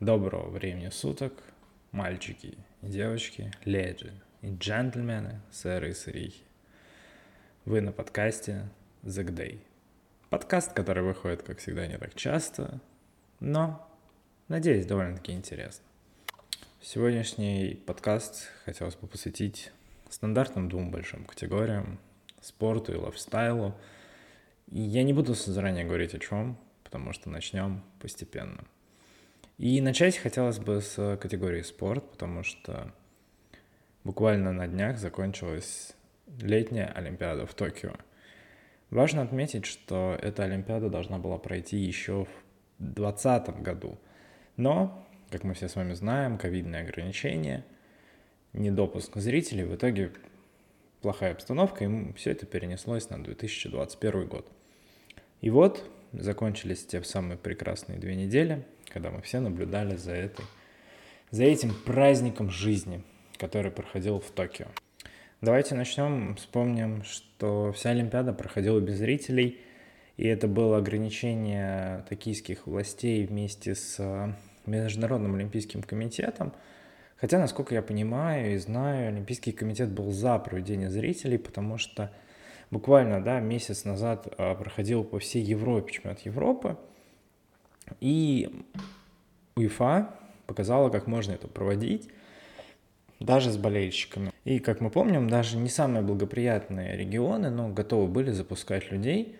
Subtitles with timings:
[0.00, 1.34] Доброго времени суток,
[1.92, 6.42] мальчики и девочки, леди и джентльмены, сэры и сырихи.
[7.66, 8.66] Вы на подкасте
[9.02, 9.60] The Day.
[10.30, 12.80] Подкаст, который выходит, как всегда, не так часто,
[13.40, 13.86] но,
[14.48, 15.84] надеюсь, довольно-таки интересно.
[16.80, 19.70] Сегодняшний подкаст хотелось бы посвятить
[20.08, 21.98] стандартным двум большим категориям–
[22.40, 23.74] спорту и лайфстайлу.
[24.68, 28.64] И я не буду заранее говорить о чем, потому что начнем постепенно–
[29.60, 32.94] и начать хотелось бы с категории спорт, потому что
[34.04, 35.94] буквально на днях закончилась
[36.40, 37.92] летняя Олимпиада в Токио.
[38.88, 42.28] Важно отметить, что эта Олимпиада должна была пройти еще в
[42.78, 43.98] 2020 году.
[44.56, 47.62] Но, как мы все с вами знаем, ковидные ограничения,
[48.54, 50.10] недопуск зрителей, в итоге
[51.02, 54.50] плохая обстановка, и все это перенеслось на 2021 год.
[55.42, 60.44] И вот закончились те самые прекрасные две недели– когда мы все наблюдали за, этой,
[61.30, 63.02] за этим праздником жизни,
[63.38, 64.66] который проходил в Токио.
[65.40, 69.58] Давайте начнем, вспомним, что вся Олимпиада проходила без зрителей,
[70.18, 74.34] и это было ограничение токийских властей вместе с э,
[74.66, 76.52] Международным Олимпийским комитетом.
[77.16, 82.10] Хотя, насколько я понимаю и знаю, Олимпийский комитет был за проведение зрителей, потому что
[82.70, 86.76] буквально да, месяц назад э, проходил по всей Европе чемпионат Европы,
[88.00, 88.64] и
[89.56, 90.14] УЕФА
[90.46, 92.08] показала, как можно это проводить,
[93.20, 94.32] даже с болельщиками.
[94.44, 99.36] И, как мы помним, даже не самые благоприятные регионы, но готовы были запускать людей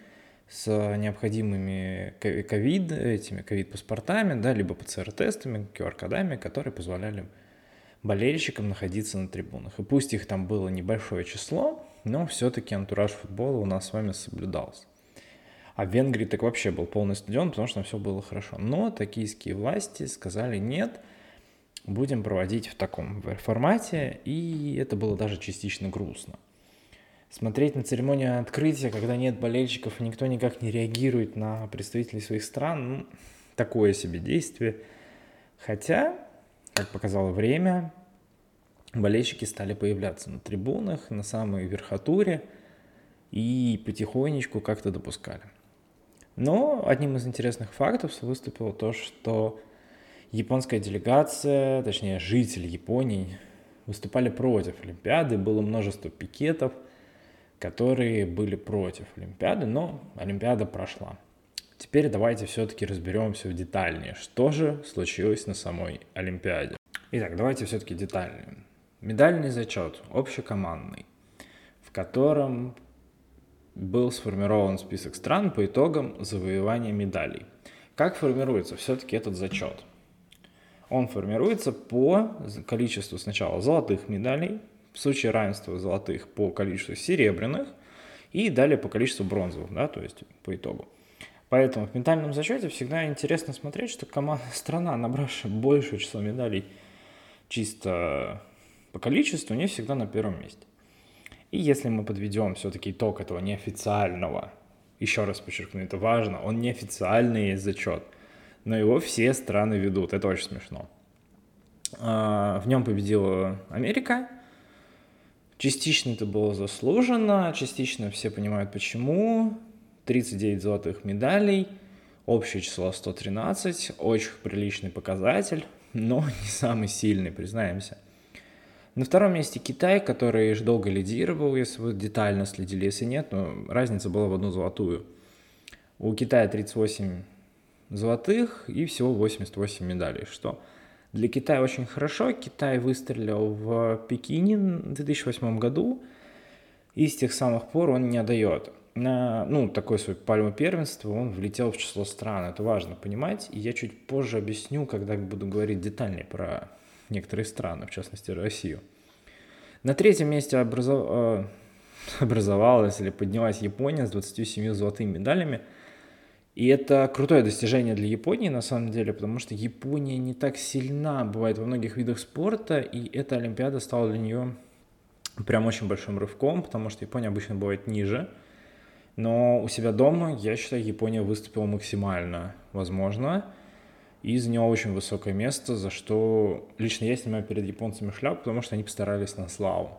[0.49, 7.27] с необходимыми ковид, этими ковид-паспортами, да, либо ПЦР-тестами, QR-кодами, которые позволяли
[8.03, 9.79] болельщикам находиться на трибунах.
[9.79, 14.13] И пусть их там было небольшое число, но все-таки антураж футбола у нас с вами
[14.13, 14.85] соблюдался.
[15.75, 18.59] А в Венгрии так вообще был полный стадион, потому что там все было хорошо.
[18.59, 21.01] Но токийские власти сказали нет,
[21.85, 26.39] будем проводить в таком формате, и это было даже частично грустно.
[27.31, 32.99] Смотреть на церемонию открытия, когда нет болельщиков, никто никак не реагирует на представителей своих стран,
[32.99, 33.07] ну,
[33.55, 34.79] такое себе действие.
[35.59, 36.17] Хотя,
[36.75, 37.93] как показало время,
[38.93, 42.43] болельщики стали появляться на трибунах, на самой верхотуре,
[43.31, 45.43] и потихонечку как-то допускали.
[46.37, 49.61] Но одним из интересных фактов выступило то, что
[50.33, 53.39] японская делегация, точнее жители Японии,
[53.87, 55.37] выступали против Олимпиады.
[55.37, 56.73] Было множество пикетов,
[57.59, 61.19] которые были против Олимпиады, но Олимпиада прошла.
[61.77, 66.77] Теперь давайте все-таки разберемся в детальнее, что же случилось на самой Олимпиаде.
[67.11, 68.55] Итак, давайте все-таки детальнее.
[69.01, 71.07] Медальный зачет общекомандный,
[71.83, 72.77] в котором
[73.81, 77.47] был сформирован список стран по итогам завоевания медалей.
[77.95, 79.85] Как формируется все-таки этот зачет?
[80.91, 82.37] Он формируется по
[82.67, 84.61] количеству сначала золотых медалей,
[84.93, 87.69] в случае равенства золотых по количеству серебряных,
[88.33, 90.87] и далее по количеству бронзовых, да, то есть по итогу.
[91.49, 96.65] Поэтому в ментальном зачете всегда интересно смотреть, что команда, страна, набравшая большее число медалей
[97.49, 98.43] чисто
[98.93, 100.67] по количеству, не всегда на первом месте.
[101.51, 104.53] И если мы подведем все-таки итог этого неофициального,
[105.01, 108.05] еще раз подчеркну, это важно, он неофициальный зачет,
[108.65, 110.89] но его все страны ведут, это очень смешно.
[111.99, 114.29] А, в нем победила Америка,
[115.59, 119.59] частично это было заслуженно, частично все понимают почему,
[120.05, 121.67] 39 золотых медалей,
[122.27, 127.99] общее число 113, очень приличный показатель, но не самый сильный, признаемся–
[129.01, 134.11] на втором месте Китай, который долго лидировал, если вы детально следили, если нет, но разница
[134.11, 135.07] была в одну золотую.
[135.99, 137.23] У Китая 38
[137.89, 140.61] золотых и всего 88 медалей, что
[141.15, 142.33] для Китая очень хорошо.
[142.33, 146.03] Китай выстрелил в Пекине в 2008 году,
[146.95, 148.71] и с тех самых пор он не отдает.
[148.95, 153.61] На, ну, такой свой пальму первенства он влетел в число стран, это важно понимать, и
[153.61, 156.69] я чуть позже объясню, когда буду говорить детальнее про
[157.11, 158.81] некоторые страны, в частности Россию.
[159.83, 161.07] На третьем месте образов...
[161.09, 161.45] Э,
[162.21, 165.61] образовалась или поднялась Япония с 27 золотыми медалями.
[166.55, 171.25] И это крутое достижение для Японии на самом деле, потому что Япония не так сильна
[171.25, 174.57] бывает во многих видах спорта, и эта Олимпиада стала для нее
[175.47, 178.29] прям очень большим рывком, потому что Япония обычно бывает ниже.
[179.17, 183.47] Но у себя дома, я считаю, Япония выступила максимально возможно
[184.23, 188.75] и заняла очень высокое место, за что лично я снимаю перед японцами шляпу, потому что
[188.75, 189.91] они постарались на славу.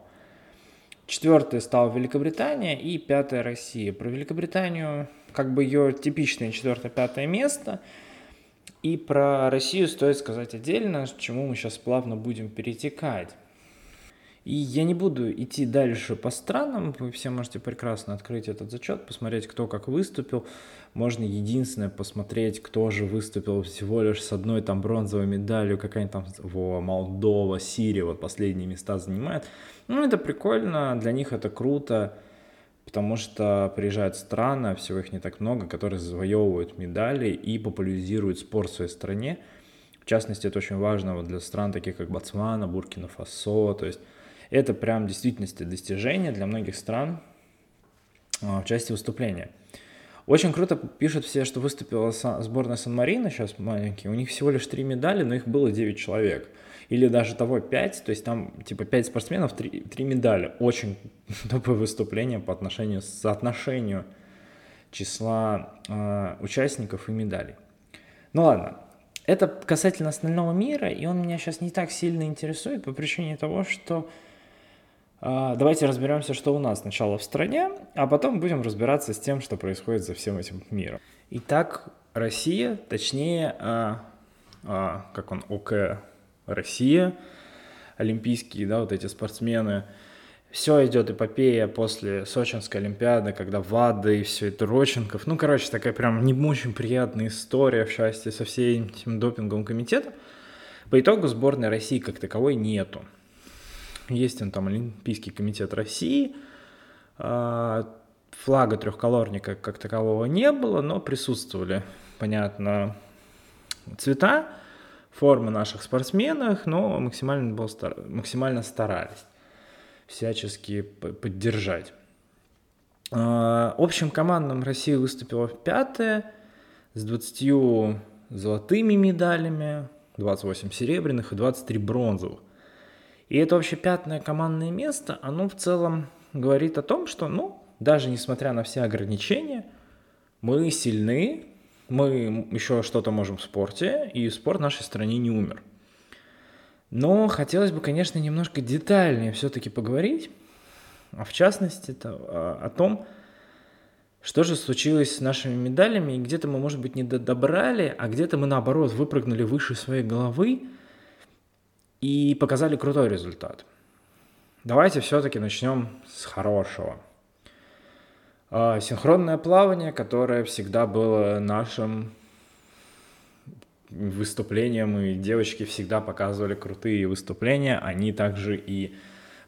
[1.08, 3.92] Четвертое стала Великобритания и пятая Россия.
[3.92, 7.82] Про Великобританию, как бы ее типичное четвертое-пятое место,
[8.82, 13.30] И про Россию стоит сказать отдельно, к чему мы сейчас плавно будем перетекать.
[14.44, 19.06] И я не буду идти дальше по странам, вы все можете прекрасно открыть этот зачет,
[19.06, 20.48] посмотреть, кто как выступил.
[20.96, 26.26] Можно единственное посмотреть, кто же выступил всего лишь с одной там бронзовой медалью, какая-нибудь там
[26.40, 29.46] во, Молдова, Сирия, вот последние места занимает.
[29.88, 32.18] Ну, это прикольно, для них это круто,
[32.86, 38.40] потому что приезжают страны, а всего их не так много, которые завоевывают медали и популяризируют
[38.40, 39.38] спорт в своей стране.
[40.02, 44.00] В частности, это очень важно вот для стран таких, как Ботсвана, Буркина-Фасо, то есть
[44.52, 47.20] это прям в действительности достижение для многих стран
[48.42, 49.50] а, в части выступления.
[50.28, 54.12] Очень круто пишут все, что выступила сборная Сан-Марина, сейчас маленькие.
[54.12, 56.48] У них всего лишь три медали, но их было 9 человек.
[56.90, 60.54] Или даже того 5, то есть там типа 5 спортсменов, 3, 3 медали.
[60.60, 60.98] Очень
[61.50, 64.06] топовое выступление по отношению, соотношению
[64.92, 67.56] числа э, участников и медалей.
[68.34, 68.80] Ну ладно,
[69.26, 73.64] это касательно остального мира, и он меня сейчас не так сильно интересует по причине того,
[73.64, 74.10] что
[75.22, 79.56] давайте разберемся, что у нас сначала в стране, а потом будем разбираться с тем, что
[79.56, 81.00] происходит за всем этим миром.
[81.30, 84.06] Итак, Россия, точнее, а,
[84.64, 86.02] а, как он, ОК
[86.46, 87.14] Россия,
[87.98, 89.86] олимпийские, да, вот эти спортсмены.
[90.50, 95.26] Все идет эпопея после Сочинской Олимпиады, когда ВАДА и все это Роченков.
[95.26, 100.14] Ну, короче, такая прям не очень приятная история в части со всем этим допинговым комитетом.
[100.90, 103.06] По итогу сборной России как таковой нету.
[104.12, 106.36] Есть он там Олимпийский комитет России.
[107.18, 107.88] А,
[108.32, 111.84] флага трехколорника как такового не было, но присутствовали,
[112.20, 112.96] понятно,
[113.98, 114.48] цвета,
[115.12, 117.96] формы наших спортсменов, но максимально, был стар...
[118.08, 119.26] максимально старались
[120.08, 121.94] всячески поддержать.
[123.12, 126.34] А, общим командам Россия выступила в пятое
[126.94, 127.98] с 20
[128.30, 129.88] золотыми медалями,
[130.18, 132.40] 28 серебряных и 23 бронзовых.
[133.32, 138.10] И это вообще пятое командное место, оно в целом говорит о том, что, ну, даже
[138.10, 139.66] несмотря на все ограничения,
[140.42, 141.46] мы сильны,
[141.88, 145.64] мы еще что-то можем в спорте, и спорт в нашей стране не умер.
[146.90, 150.30] Но хотелось бы, конечно, немножко детальнее все-таки поговорить,
[151.14, 152.12] а в частности -то,
[152.62, 153.06] о том,
[154.22, 158.38] что же случилось с нашими медалями, и где-то мы, может быть, не добрали, а где-то
[158.38, 160.64] мы, наоборот, выпрыгнули выше своей головы,
[162.02, 163.66] и показали крутой результат.
[164.64, 167.00] Давайте все-таки начнем с хорошего.
[168.50, 172.12] А, синхронное плавание, которое всегда было нашим
[173.90, 178.96] выступлением, и девочки всегда показывали крутые выступления, они также и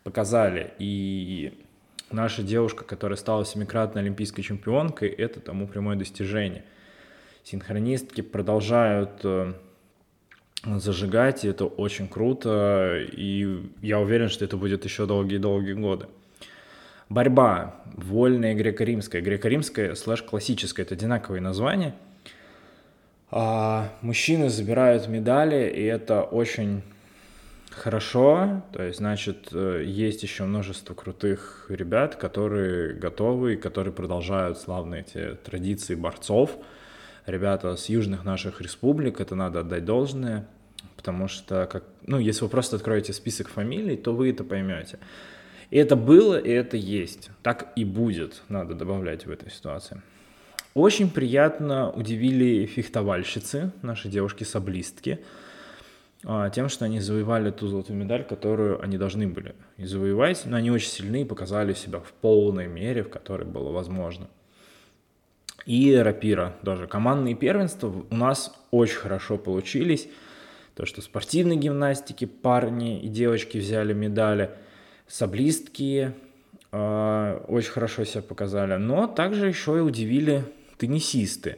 [0.04, 0.74] показали.
[0.80, 1.64] И
[2.12, 6.64] наша девушка, которая стала семикратной олимпийской чемпионкой, это тому прямое достижение.
[7.44, 9.54] Синхронистки продолжают э,
[10.66, 16.08] зажигать, и это очень круто, и я уверен, что это будет еще долгие-долгие годы.
[17.10, 21.94] Борьба, вольная греко-римская, греко-римская слэш классическая, это одинаковые названия.
[23.30, 26.82] А, мужчины забирают медали, и это очень
[27.72, 35.02] хорошо, то есть, значит, э, есть еще множество крутых ребят, которые готовы, которые продолжают славные
[35.02, 36.52] эти традиции борцов,
[37.26, 40.48] ребята с южных наших республик, это надо отдать должное,
[40.96, 45.00] потому что, как, ну, если вы просто откроете список фамилий, то вы это поймете.
[45.70, 47.32] И это было, и это есть.
[47.42, 50.02] Так и будет, надо добавлять в этой ситуации.
[50.74, 55.20] Очень приятно удивили фехтовальщицы, наши девушки-саблистки,
[56.26, 60.58] а, тем, что они завоевали ту золотую медаль, которую они должны были и завоевать, но
[60.58, 64.30] они очень сильны и показали себя в полной мере, в которой было возможно
[65.66, 66.88] и рапира тоже.
[66.88, 70.08] Командные первенства у нас очень хорошо получились.
[70.76, 74.50] То, что спортивной гимнастики парни и девочки взяли медали,
[75.08, 76.14] саблистки
[76.72, 80.44] э, очень хорошо себя показали, но также еще и удивили
[80.78, 81.58] теннисисты.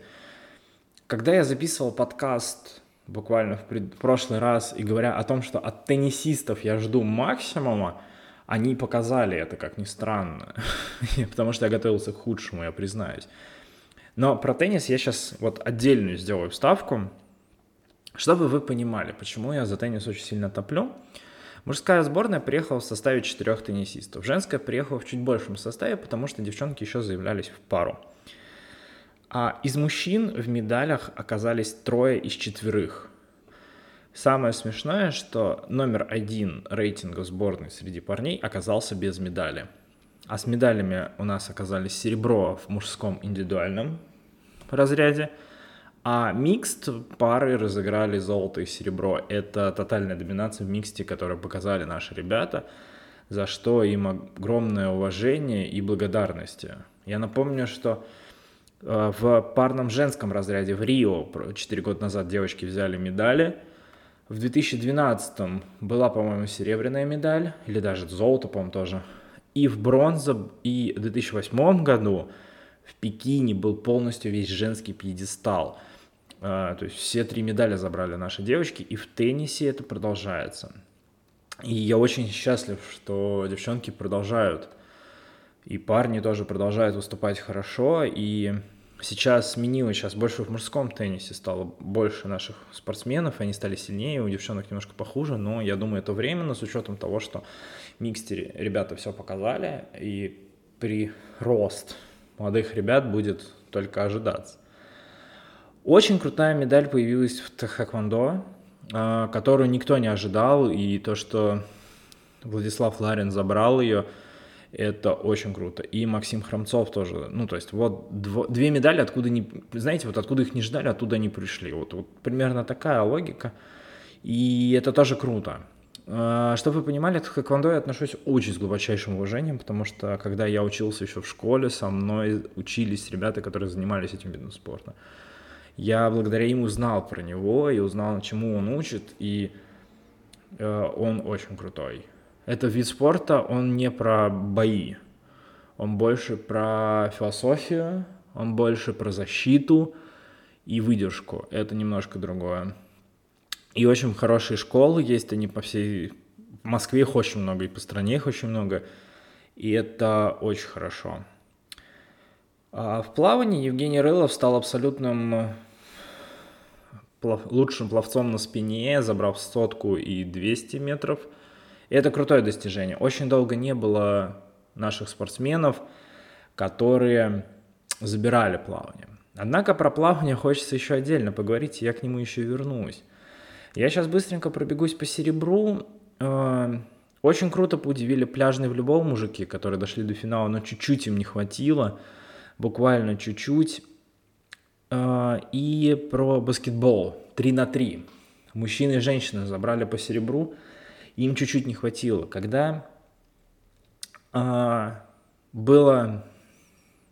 [1.07, 3.95] Когда я записывал подкаст буквально в, пред...
[3.95, 8.01] прошлый раз и говоря о том, что от теннисистов я жду максимума,
[8.47, 10.53] они показали это, как ни странно,
[11.29, 13.27] потому что я готовился к худшему, я признаюсь.
[14.15, 17.11] Но про теннис я сейчас вот отдельную сделаю вставку,
[18.15, 20.91] чтобы вы понимали, почему я за теннис очень сильно топлю.
[21.65, 24.23] Мужская сборная приехала в составе четырех теннисистов.
[24.23, 27.99] Женская приехала в чуть большем составе, потому что девчонки еще заявлялись в пару.
[29.29, 33.09] А из мужчин в медалях оказались трое из четверых.
[34.13, 39.67] Самое смешное, что номер один рейтинга сборной среди парней оказался без медали.
[40.27, 43.99] А с медалями у нас оказались серебро в мужском индивидуальном
[44.71, 45.29] разряде,
[46.03, 49.21] А микст пары разыграли золото и серебро.
[49.29, 52.65] Это тотальная доминация в миксте, которую показали наши ребята,
[53.29, 56.65] за что им огромное уважение и благодарность.
[57.05, 58.05] Я напомню, что
[58.81, 63.57] э, в парном женском разряде в Рио 4 года назад девочки взяли медали.
[64.29, 69.03] В 2012 была, по-моему, серебряная медаль, или даже золото, по-моему, тоже.
[69.55, 72.29] И в бронзе, и в 2008 году
[72.83, 75.79] в Пекине был полностью весь женский пьедестал–
[76.47, 80.71] а, то есть все три медали забрали наши девочки, и в теннисе это продолжается.
[81.63, 84.69] И я очень счастлив, что девчонки продолжают,
[85.63, 88.53] и парни тоже продолжают выступать хорошо, и
[89.01, 94.29] сейчас сменилось, сейчас больше в мужском теннисе стало больше наших спортсменов, они стали сильнее, у
[94.29, 97.43] девчонок немножко похуже, но я думаю, это временно, с учетом того, что
[97.99, 100.47] микстере ребята все показали, и
[100.79, 101.95] прирост
[102.37, 104.57] молодых ребят будет только ожидаться.
[105.83, 108.43] Очень крутая медаль появилась в Тхэквондо,
[108.91, 111.63] а, которую никто не ожидал, и то, что
[112.43, 114.05] Владислав Ларин забрал ее,
[114.77, 115.83] это очень круто.
[115.83, 117.29] И Максим Храмцов тоже.
[117.31, 119.49] Ну, то есть, вот дво, две медали, откуда не...
[119.73, 121.71] Знаете, вот откуда их не ждали, оттуда они пришли.
[121.73, 123.53] Вот, вот примерно такая логика.
[124.23, 125.61] И это тоже круто.
[126.07, 130.45] А, чтобы вы понимали, к хэквондо я отношусь очень с глубочайшим уважением, потому что когда
[130.45, 134.93] я учился еще в школе, со мной учились ребята, которые занимались этим видом спорта
[135.77, 139.51] я благодаря ему узнал про него и узнал, чему он учит, и
[140.57, 142.05] э, он очень крутой.
[142.45, 144.95] Это вид спорта, он не про бои,
[145.77, 149.95] он больше про философию, он больше про защиту
[150.65, 151.47] и выдержку.
[151.51, 152.75] Это немножко другое.
[153.73, 156.13] И очень хорошие школы есть, они по всей...
[156.63, 158.83] В Москве их очень много, и по стране их очень много.
[159.55, 161.23] И это очень хорошо.
[162.71, 165.53] А в плавании Евгений Рылов стал абсолютным
[167.21, 167.51] плав...
[167.51, 171.19] лучшим пловцом на спине, забрав сотку и 200 метров.
[171.89, 172.97] Это крутое достижение.
[172.97, 174.43] Очень долго не было
[174.75, 175.81] наших спортсменов,
[176.55, 177.45] которые
[178.01, 179.07] забирали плавание.
[179.35, 183.03] Однако про плавание хочется еще отдельно поговорить, и я к нему еще вернусь.
[183.75, 185.87] Я сейчас быстренько пробегусь по серебру.
[186.19, 186.79] Э,
[187.21, 191.23] очень круто удивили пляжные в любом мужики, которые дошли до финала, но чуть-чуть им не
[191.23, 191.99] хватило,
[192.57, 193.81] буквально чуть-чуть.
[194.91, 198.05] А, и про баскетбол 3 на 3.
[198.53, 200.53] Мужчины и женщины забрали по серебру,
[201.23, 202.25] им чуть-чуть не хватило.
[202.25, 202.85] Когда
[204.31, 205.05] а,
[205.53, 206.25] было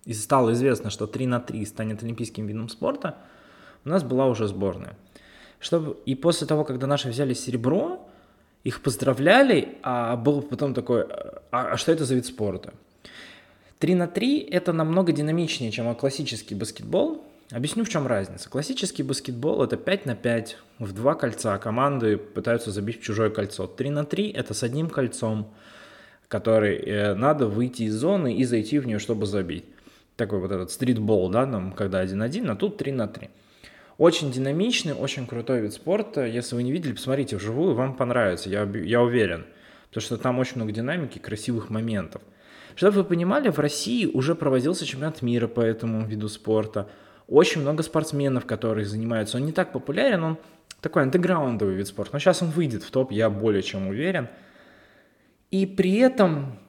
[0.06, 3.18] и стало известно, что 3 на 3 станет олимпийским видом спорта,
[3.86, 4.98] у нас была уже сборная.
[5.60, 8.06] Чтобы, и после того, когда наши взяли серебро,
[8.64, 12.74] их поздравляли, а был потом такой, а, а что это за вид спорта?
[13.80, 18.50] 3 на 3 это намного динамичнее, чем классический баскетбол, Объясню, в чем разница.
[18.50, 21.58] Классический баскетбол– это 5 на 5 в два кольца.
[21.58, 23.68] Команды пытаются забить в чужое кольцо.
[23.68, 25.54] 3 на 3– это с одним кольцом,
[26.30, 29.66] который э, надо выйти из зоны и зайти в нее, чтобы забить.
[30.16, 33.30] Такой вот этот стритбол, да, там, когда 1-1, а тут 3 на 3.
[33.98, 36.26] Очень динамичный, очень крутой вид спорта.
[36.26, 39.46] Если вы не видели, посмотрите вживую, вам понравится, я, я уверен.
[39.90, 42.22] Потому что там очень много динамики, красивых моментов.
[42.76, 46.88] Чтобы вы понимали, в России уже проводился чемпионат мира по этому виду спорта–
[47.28, 49.38] очень много спортсменов, которые занимаются.
[49.38, 50.38] Он не так популярен, он
[50.82, 52.14] такой андеграундовый вид спорта.
[52.14, 54.28] Но сейчас он выйдет в топ, я более чем уверен.
[55.50, 56.60] И при этом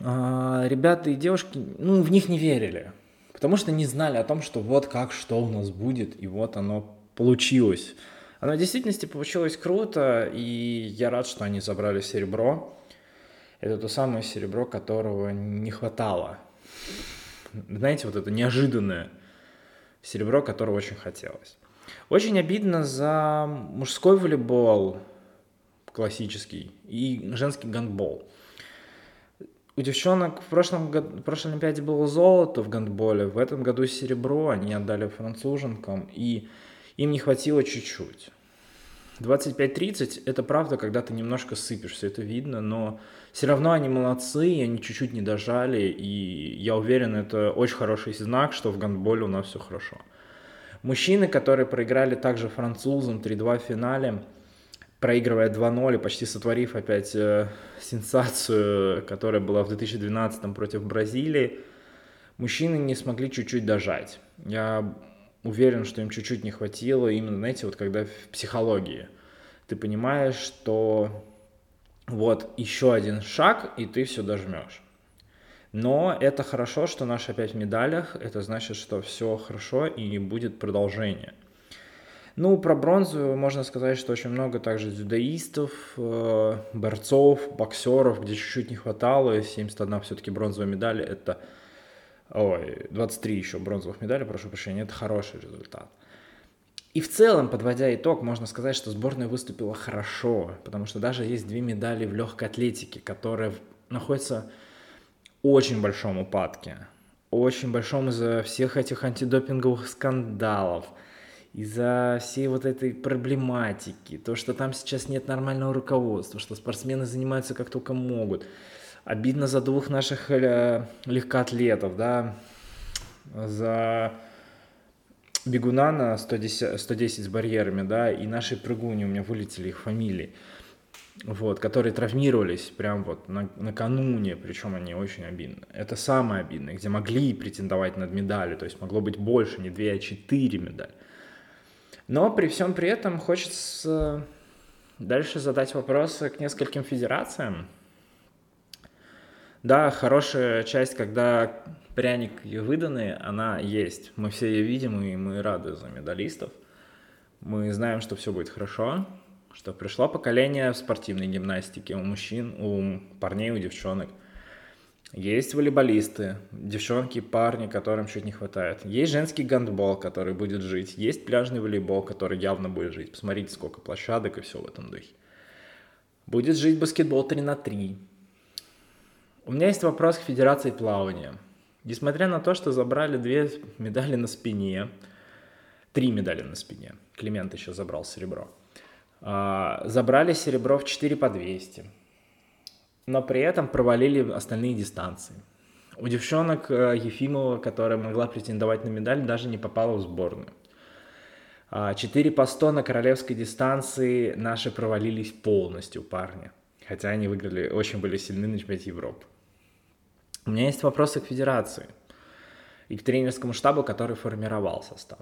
[0.00, 2.92] э, ребята и девушки, ну, в них не верили.
[3.32, 6.56] Потому что не знали о том, что вот как, что у нас будет, и вот
[6.56, 7.94] оно получилось.
[8.40, 12.76] Оно в действительности получилось круто, и я рад, что они забрали серебро.
[13.60, 16.38] Это то самое серебро, которого не хватало.
[17.68, 19.10] Знаете, вот это неожиданное
[20.04, 21.56] серебро, которого очень хотелось.
[22.08, 24.98] Очень обидно за мужской волейбол
[25.86, 28.24] классический и женский гандбол.
[29.76, 33.86] У девчонок в прошлом году, в прошлой Олимпиаде было золото в гандболе, в этом году
[33.86, 36.48] серебро они отдали француженкам, и
[36.96, 38.30] им не хватило чуть-чуть.
[39.20, 43.00] 25-30 это правда, когда ты немножко сыпешься, это видно, но
[43.32, 48.52] все равно они молодцы, они чуть-чуть не дожали, и я уверен, это очень хороший знак,
[48.52, 49.98] что в гандболе у нас все хорошо.
[50.82, 54.22] Мужчины, которые проиграли также французам 3-2 в финале,
[55.00, 57.48] проигрывая 2-0 и почти сотворив опять э,
[57.80, 61.60] сенсацию, которая была в 2012 против Бразилии,
[62.36, 64.18] мужчины не смогли чуть-чуть дожать.
[64.44, 64.94] Я
[65.44, 69.08] уверен, что им чуть-чуть не хватило именно, знаете, вот когда в психологии
[69.68, 71.24] ты понимаешь, что
[72.06, 74.82] вот еще один шаг, и ты все дожмешь.
[75.72, 78.16] Но это хорошо, что наши опять в медалях.
[78.16, 81.34] Это значит, что все хорошо и будет продолжение.
[82.36, 88.70] Ну, про бронзу можно сказать, что очень много также дзюдоистов, э, борцов, боксеров, где чуть-чуть
[88.70, 89.42] не хватало.
[89.42, 91.40] 71 все-таки бронзовая медаль, это...
[92.34, 95.88] Ой, 23 еще бронзовых медалей, прошу прощения, это хороший результат.
[96.92, 101.46] И в целом, подводя итог, можно сказать, что сборная выступила хорошо, потому что даже есть
[101.46, 103.54] две медали в легкой атлетике, которые
[103.88, 104.50] находятся
[105.44, 106.88] в очень большом упадке.
[107.30, 110.86] Очень большом из-за всех этих антидопинговых скандалов,
[111.52, 117.54] из-за всей вот этой проблематики, то, что там сейчас нет нормального руководства, что спортсмены занимаются
[117.54, 118.44] как только могут.
[119.04, 122.34] Обидно за двух наших э, легкоатлетов, да,
[123.34, 124.12] за
[125.44, 130.32] бегуна на 110, 110 с барьерами, да, и наши прыгуни, у меня вылетели их фамилии,
[131.24, 135.66] вот, которые травмировались прям вот на, накануне, причем они очень обидны.
[135.72, 139.84] Это самое обидное, где могли претендовать над медалью, то есть могло быть больше, не 2,
[139.84, 140.92] а 4 медали.
[142.08, 144.26] Но при всем при этом хочется
[144.98, 147.66] дальше задать вопросы к нескольким федерациям.
[149.64, 154.12] Да, хорошая часть, когда пряник ее выданный, она есть.
[154.14, 156.50] Мы все ее видим, и мы рады за медалистов.
[157.40, 159.06] Мы знаем, что все будет хорошо,
[159.54, 164.10] что пришло поколение в спортивной гимнастике у мужчин, у парней, у девчонок.
[165.14, 168.84] Есть волейболисты, девчонки, парни, которым чуть не хватает.
[168.84, 170.98] Есть женский гандбол, который будет жить.
[170.98, 173.12] Есть пляжный волейбол, который явно будет жить.
[173.12, 175.14] Посмотрите, сколько площадок и все в этом духе.
[176.26, 177.96] Будет жить баскетбол 3 на 3.
[179.46, 181.34] У меня есть вопрос к Федерации плавания.
[181.84, 184.88] Несмотря на то, что забрали две медали на спине,
[185.92, 188.48] три медали на спине, Климент еще забрал серебро,
[189.20, 191.84] а, забрали серебро в 4 по 200,
[193.04, 195.34] но при этом провалили остальные дистанции.
[195.98, 200.48] У девчонок э, Ефимова, которая могла претендовать на медаль, даже не попала в сборную.
[201.70, 206.50] 4 а, по 100 на королевской дистанции наши провалились полностью, парни.
[206.88, 209.26] Хотя они выиграли, очень были сильны на чемпионате Европы.
[210.46, 211.86] У меня есть вопросы к федерации
[212.88, 215.20] и к тренерскому штабу, который формировал состав.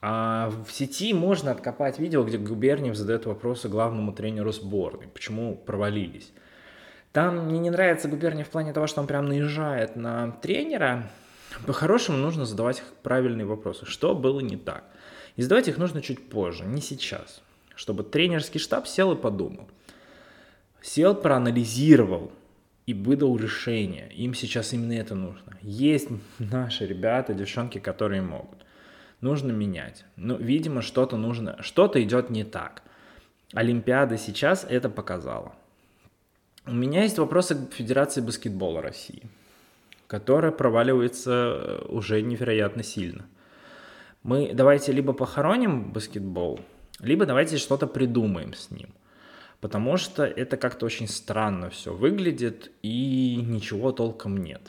[0.00, 6.32] А в сети можно откопать видео, где Губерниев задает вопросы главному тренеру сборной, почему провалились.
[7.12, 11.10] Там мне не нравится Губерниев в плане того, что он прям наезжает на тренера.
[11.66, 13.86] По-хорошему нужно задавать правильные вопросы.
[13.86, 14.84] Что было не так?
[15.36, 17.42] И задавать их нужно чуть позже, не сейчас.
[17.74, 19.68] Чтобы тренерский штаб сел и подумал.
[20.82, 22.32] Сел, проанализировал,
[22.86, 24.08] и выдал решение.
[24.14, 25.58] Им сейчас именно это нужно.
[25.60, 28.64] Есть наши ребята, девчонки, которые могут.
[29.20, 30.04] Нужно менять.
[30.14, 32.82] Но, видимо, что-то нужно, что-то идет не так.
[33.52, 35.54] Олимпиада сейчас это показала.
[36.64, 39.22] У меня есть вопросы к Федерации баскетбола России,
[40.06, 43.26] которая проваливается э, уже невероятно сильно.
[44.22, 46.60] Мы давайте либо похороним баскетбол,
[46.98, 48.88] либо давайте что-то придумаем с ним–
[49.60, 54.60] потому что это как-то очень странно все выглядит и ничего толком нет.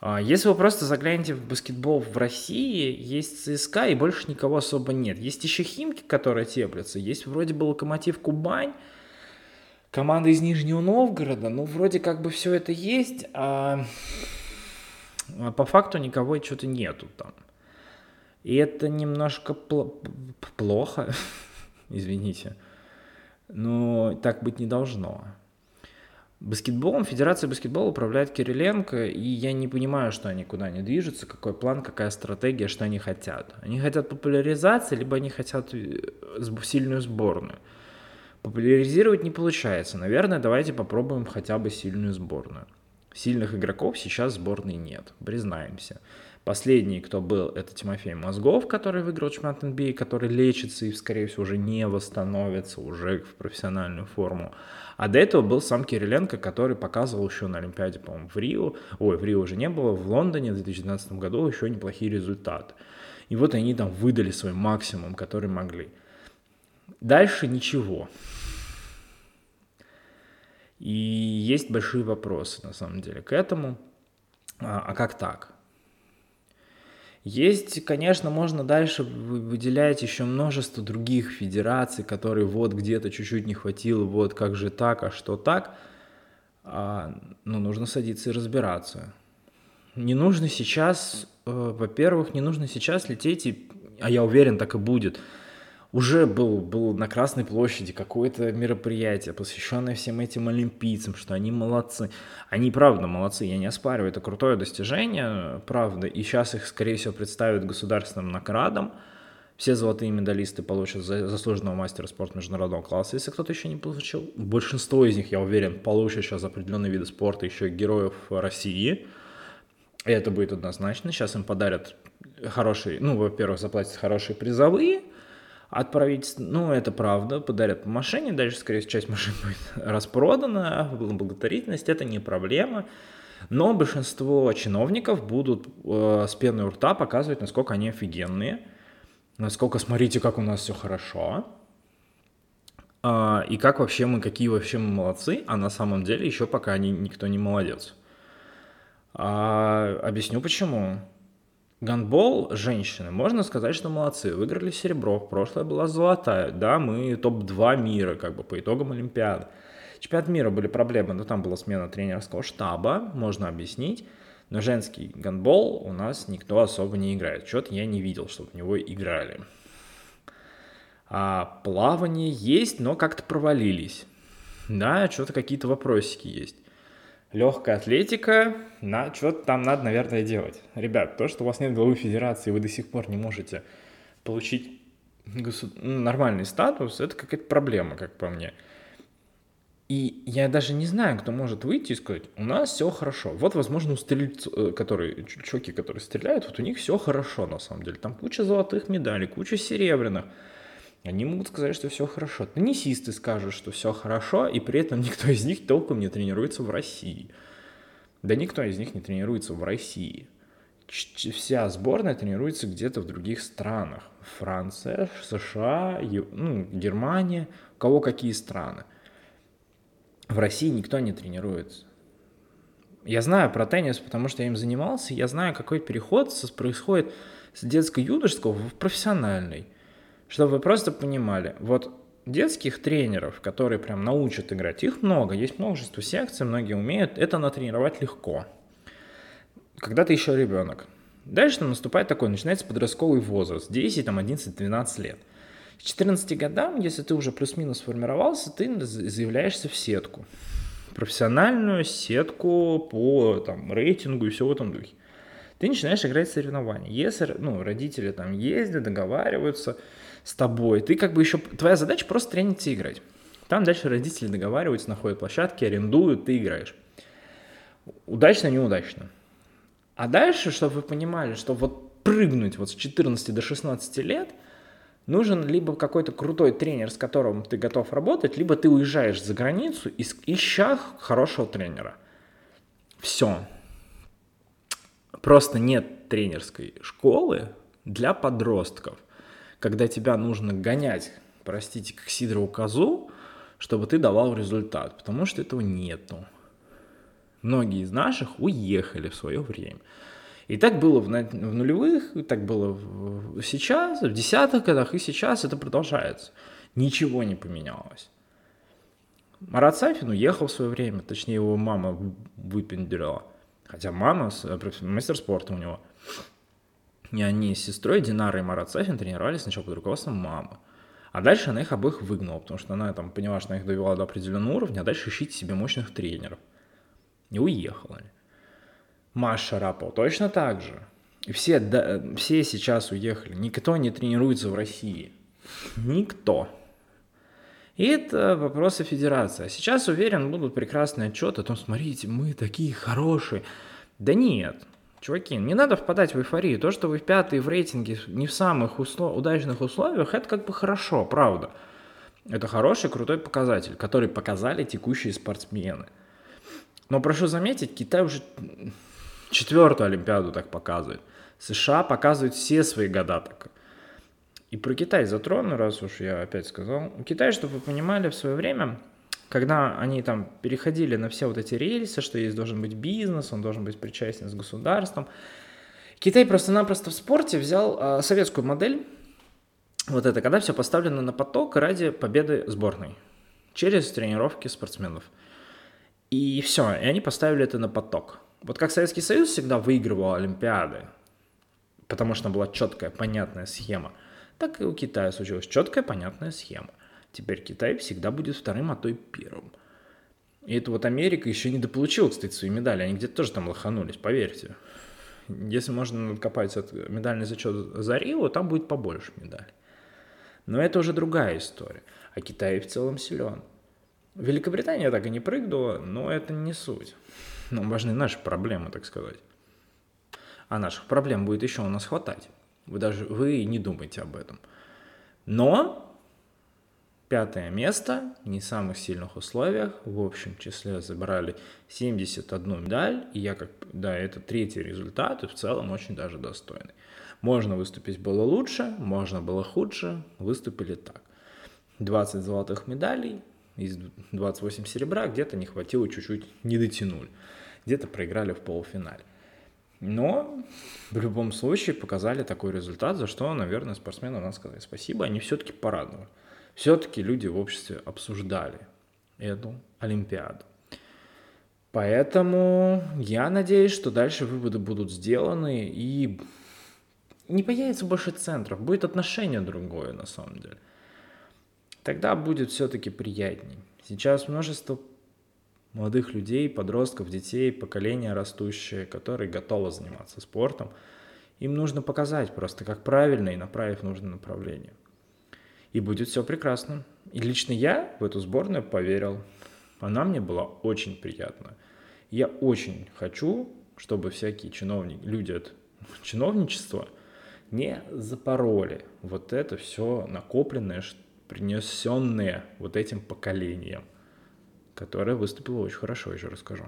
[0.00, 4.92] А, если вы просто заглянете в баскетбол в России, есть ЦСКА и больше никого особо
[4.92, 5.18] нет.
[5.18, 8.74] Есть еще Химки, которые теплятся, есть вроде бы Локомотив Кубань,
[9.90, 13.84] команда из Нижнего Новгорода, ну вроде как бы все это есть, а,
[15.38, 17.32] а по факту никого что-то нету там.
[18.42, 19.94] И это немножко пл-
[20.56, 21.14] плохо,
[21.88, 22.56] извините
[23.48, 25.24] но так быть не должно.
[26.40, 31.54] Баскетболом, Федерация баскетбола управляет Кириленко, и я не понимаю, что они куда не движутся, какой
[31.54, 33.54] план, какая стратегия, что они хотят.
[33.62, 36.00] Они хотят популяризации, либо они хотят э,
[36.62, 37.58] сильную сборную.
[38.42, 39.96] Популяризировать не получается.
[39.96, 42.66] Наверное, давайте попробуем хотя бы сильную сборную.
[43.14, 46.00] Сильных игроков сейчас в сборной нет, признаемся.
[46.42, 51.28] Последний, кто был, это Тимофей Мозгов, который выиграл чемпионат NBA, а, который лечится и, скорее
[51.28, 54.52] всего, уже не восстановится уже в профессиональную форму.
[54.96, 58.74] А до этого был сам Кириленко, который показывал еще на Олимпиаде, по-моему, в Рио.
[58.98, 62.74] Ой, в Рио уже не было, в Лондоне в 2012 году еще неплохие результаты.
[63.28, 65.88] И вот они там выдали свой максимум, который могли.
[67.00, 68.08] Дальше ничего.
[70.78, 73.78] И есть большие вопросы, на самом деле, к этому.
[74.58, 75.52] А, а как так?
[77.24, 84.04] Есть, конечно, можно дальше выделять еще множество других федераций, которые вот где-то чуть-чуть не хватило,
[84.04, 85.74] вот как же так, а что так.
[86.64, 89.14] А, ну, нужно садиться и разбираться.
[89.96, 94.78] Не нужно сейчас, э, во-первых, не нужно сейчас лететь, и, а я уверен, так и
[94.78, 95.18] будет,
[95.94, 102.10] уже был, был на Красной площади какое-то мероприятие, посвященное всем этим олимпийцам, что они молодцы.
[102.50, 106.08] Они правда молодцы, я не оспариваю, это крутое достижение, правда.
[106.08, 108.92] И сейчас их, скорее всего, представят государственным наградам.
[109.56, 114.28] Все золотые медалисты получат заслуженного мастера спорта международного класса, если кто-то еще не получил.
[114.34, 119.06] Большинство из них, я уверен, получат сейчас определенные виды спорта, еще героев России.
[120.04, 121.12] И это будет однозначно.
[121.12, 121.94] Сейчас им подарят
[122.42, 125.02] хорошие, ну, во-первых, заплатят хорошие призовые–
[125.70, 126.42] от правительства.
[126.42, 132.04] Ну, это правда, подарят по машине, дальше, скорее всего, часть машин будет распродана, благотворительность, это
[132.04, 132.86] не проблема.
[133.50, 138.60] Но большинство чиновников будут э, с пеной у рта показывать, насколько они офигенные,
[139.36, 141.46] насколько, смотрите, как у нас все хорошо,
[143.02, 146.72] э, и как вообще мы, какие вообще мы молодцы, а на самом деле еще пока
[146.72, 147.94] они, никто не молодец.
[149.14, 150.98] А, объясню почему.
[151.84, 158.14] Гандбол женщины, можно сказать, что молодцы, выиграли серебро, прошлое была золотая, да, мы топ-2 мира,
[158.14, 159.46] как бы, по итогам Олимпиады.
[160.00, 164.08] Чемпионат мира были проблемы, но там была смена тренерского штаба, можно объяснить,
[164.48, 168.54] но женский гандбол у нас никто особо не играет, что-то я не видел, чтобы в
[168.54, 169.40] него играли.
[171.08, 174.06] А плавание есть, но как-то провалились,
[174.68, 176.56] да, что-то какие-то вопросики есть
[177.34, 180.62] легкая атлетика, на что-то там надо, наверное, делать.
[180.74, 183.62] Ребят, то, что у вас нет главы федерации, вы до сих пор не можете
[184.22, 184.80] получить
[185.26, 185.70] госу...
[185.76, 188.54] Ну, нормальный статус, это какая-то проблема, как по мне.
[189.88, 193.30] И я даже не знаю, кто может выйти и сказать, у нас все хорошо.
[193.30, 197.58] Вот, возможно, у стрельцов, э, которые, чуваки, которые стреляют, вот у них все хорошо, на
[197.58, 197.98] самом деле.
[197.98, 200.24] Там куча золотых медалей, куча серебряных.
[201.04, 202.46] Они могут сказать, что все хорошо.
[202.46, 206.70] Теннисисты скажут, что все хорошо, и при этом никто из них толком не тренируется в
[206.70, 207.28] России.
[208.22, 210.26] Да никто из них не тренируется в России.
[210.88, 214.04] Вся сборная тренируется где-то в других странах.
[214.38, 216.00] Франция, США,
[216.32, 218.84] ну, Германия, у кого какие страны.
[220.28, 221.84] В России никто не тренируется.
[223.04, 227.12] Я знаю про теннис, потому что я им занимался, я знаю, какой переход происходит
[227.52, 229.66] с детско-юношеского в профессиональный.
[230.34, 231.92] Чтобы вы просто понимали, вот
[232.26, 238.02] детских тренеров, которые прям научат играть, их много, есть множество секций, многие умеют, это натренировать
[238.02, 238.44] легко.
[239.78, 240.86] Когда ты еще ребенок.
[241.24, 245.18] Дальше там наступает такой, начинается подростковый возраст, 10, там, 11, 12 лет.
[245.78, 250.24] К 14 годам, если ты уже плюс-минус сформировался, ты заявляешься в сетку.
[250.96, 254.94] Профессиональную сетку по там, рейтингу и все в этом духе.
[255.58, 256.90] Ты начинаешь играть в соревнования.
[256.90, 259.76] Если ну, родители там ездят, договариваются,
[260.24, 260.80] с тобой.
[260.80, 261.38] Ты как бы еще...
[261.38, 263.02] Твоя задача просто трениться играть.
[263.48, 266.74] Там дальше родители договариваются, находят площадки, арендуют, ты играешь.
[268.06, 269.10] Удачно, неудачно.
[269.96, 274.30] А дальше, чтобы вы понимали, что вот прыгнуть вот с 14 до 16 лет,
[275.06, 279.90] нужен либо какой-то крутой тренер, с которым ты готов работать, либо ты уезжаешь за границу,
[279.98, 281.96] ища хорошего тренера.
[282.98, 283.46] Все.
[285.20, 287.50] Просто нет тренерской школы
[287.84, 288.98] для подростков
[289.64, 291.10] когда тебя нужно гонять,
[291.42, 293.10] простите, как Сидорову козу,
[293.56, 296.26] чтобы ты давал результат, потому что этого нету.
[297.40, 299.78] Многие из наших уехали в свое время.
[300.48, 304.98] И так было в, в нулевых, и так было в, сейчас, в десятых годах, и
[304.98, 306.32] сейчас это продолжается.
[306.74, 308.10] Ничего не поменялось.
[309.40, 311.96] Марат Сафин уехал в свое время, точнее его мама
[312.36, 313.22] выпендрила.
[313.64, 315.80] Хотя мама, э, мастер спорта у него–
[317.14, 320.58] и они с сестрой Динарой и Марат Сафин тренировались сначала под руководством мамы.
[321.12, 323.94] А дальше она их обоих выгнала, потому что она там поняла, что она их довела
[323.94, 326.38] до определенного уровня, а дальше ищите себе мощных тренеров.
[327.30, 328.00] И уехала.
[329.14, 330.82] Маша Рапова точно так же.
[331.26, 333.34] И все, да, все сейчас уехали.
[333.34, 335.12] Никто не тренируется в России.
[335.76, 336.48] Никто.
[337.76, 339.46] И это вопросы федерации.
[339.46, 343.42] А сейчас, уверен, будут прекрасные отчеты о том, смотрите, мы такие хорошие.
[343.98, 344.66] Да нет,
[345.04, 346.58] Чуваки, не надо впадать в эйфорию.
[346.58, 349.14] То, что вы в пятый в рейтинге не в самых услов...
[349.14, 351.50] удачных условиях, это как бы хорошо, правда.
[352.26, 355.84] Это хороший, крутой показатель, который показали текущие спортсмены.
[356.88, 358.22] Но прошу заметить, Китай уже
[359.30, 361.02] четвертую Олимпиаду так показывает.
[361.38, 363.48] США показывают все свои года так.
[364.50, 366.90] И про Китай затрону, раз уж я опять сказал.
[367.04, 368.78] Китай, чтобы вы понимали, в свое время
[369.34, 373.42] когда они там переходили на все вот эти рельсы, что есть должен быть бизнес, он
[373.42, 375.08] должен быть причастен с государством,
[375.98, 378.86] Китай просто-напросто в спорте взял э, советскую модель,
[379.88, 382.94] вот это, когда все поставлено на поток ради победы сборной,
[383.54, 385.02] через тренировки спортсменов.
[386.10, 388.20] И все, и они поставили это на поток.
[388.40, 390.86] Вот как Советский Союз всегда выигрывал Олимпиады,
[391.88, 393.90] потому что была четкая, понятная схема–
[394.38, 396.70] Так и у Китая случилась четкая, понятная схема.
[397.14, 399.52] Теперь Китай всегда будет вторым, а то и первым.
[400.44, 402.82] И это вот Америка еще не дополучила, кстати, свои медали.
[402.82, 404.56] Они где-то тоже там лоханулись, поверьте.
[405.28, 409.54] Если можно копать от медальный зачет за Рио, там будет побольше медалей.
[410.46, 411.84] Но это уже другая история.
[412.14, 413.42] А Китай в целом силен.
[414.16, 416.96] Великобритания так и не прыгнула, но это не суть.
[417.50, 419.18] Нам важны наши проблемы, так сказать.
[420.48, 422.28] А наших проблем будет еще у нас хватать.
[422.66, 424.40] Вы даже вы не думайте об этом.
[425.26, 425.83] Но
[427.14, 431.36] пятое место, не самых сильных условиях, в общем числе забрали
[431.68, 436.74] 71 медаль, и я как, да, это третий результат, и в целом очень даже достойный.
[437.20, 441.02] Можно выступить было лучше, можно было хуже, выступили так.
[441.78, 443.22] 20 золотых медалей,
[443.54, 443.78] из
[444.10, 447.10] 28 серебра, где-то не хватило, чуть-чуть не дотянули.
[447.64, 449.04] Где-то проиграли в полуфинале.
[449.78, 450.42] Но
[450.90, 455.04] в любом случае показали такой результат, за что, наверное, спортсменам надо сказать спасибо.
[455.04, 456.08] Они все-таки порадовали.
[456.54, 458.60] Все-таки люди в обществе обсуждали
[459.18, 460.44] эту Олимпиаду.
[461.72, 466.20] Поэтому я надеюсь, что дальше выводы будут сделаны и
[467.28, 470.58] не появится больше центров, будет отношение другое на самом деле
[471.84, 473.58] тогда будет все-таки приятней.
[473.86, 474.80] Сейчас множество
[475.74, 480.70] молодых людей, подростков, детей, поколения растущее, которые готовы заниматься спортом.
[481.40, 484.72] Им нужно показать просто, как правильно и направить в нужное направление.
[485.74, 486.84] И будет все прекрасно.
[487.12, 489.18] И лично я в эту сборную поверил.
[489.80, 491.54] Она мне была очень приятна.
[492.10, 495.52] Я очень хочу, чтобы всякие чиновники, люди от
[496.02, 496.88] чиновничества
[497.50, 500.82] не запороли вот это все накопленное,
[501.28, 503.82] принесенные вот этим поколением,
[504.76, 506.64] которое выступило очень хорошо, еще расскажу.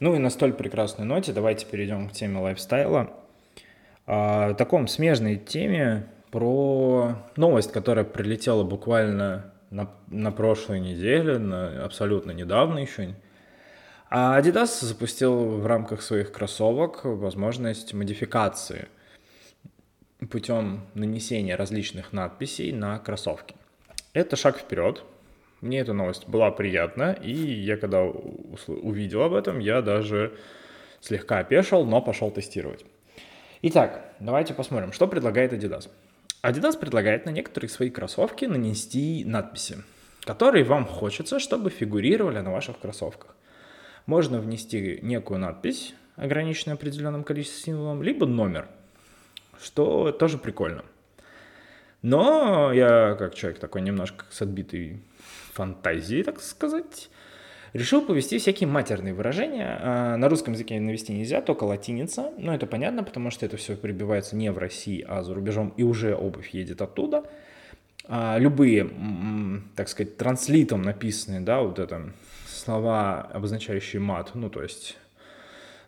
[0.00, 3.16] Ну и на столь прекрасной ноте давайте перейдем к теме лайфстайла.
[4.06, 12.32] О таком смежной теме про новость, которая прилетела буквально на, на прошлой неделе, на, абсолютно
[12.32, 13.14] недавно еще.
[14.10, 18.88] А Adidas запустил в рамках своих кроссовок возможность модификации
[20.30, 23.54] путем нанесения различных надписей на кроссовки.
[24.14, 25.04] Это шаг вперед.
[25.60, 30.38] Мне эта новость была приятна, и я когда увидел об этом, я даже
[31.00, 32.84] слегка опешил, но пошел тестировать.
[33.62, 35.88] Итак, давайте посмотрим, что предлагает Adidas.
[36.42, 39.82] Adidas предлагает на некоторые свои кроссовки нанести надписи,
[40.22, 43.34] которые вам хочется, чтобы фигурировали на ваших кроссовках.
[44.06, 48.68] Можно внести некую надпись, ограниченную определенным количеством символов, либо номер,
[49.60, 50.84] что тоже прикольно.
[52.02, 55.02] Но я, как человек такой немножко с отбитой
[55.52, 57.10] фантазией, так сказать,
[57.78, 59.78] решил повести всякие матерные выражения.
[59.80, 62.30] А, на русском языке навести нельзя, только латиница.
[62.36, 65.82] Но это понятно, потому что это все прибивается не в России, а за рубежом, и
[65.82, 67.24] уже обувь едет оттуда.
[68.06, 68.90] А, любые,
[69.76, 72.12] так сказать, транслитом написанные, да, вот это
[72.46, 74.96] слова, обозначающие мат, ну, то есть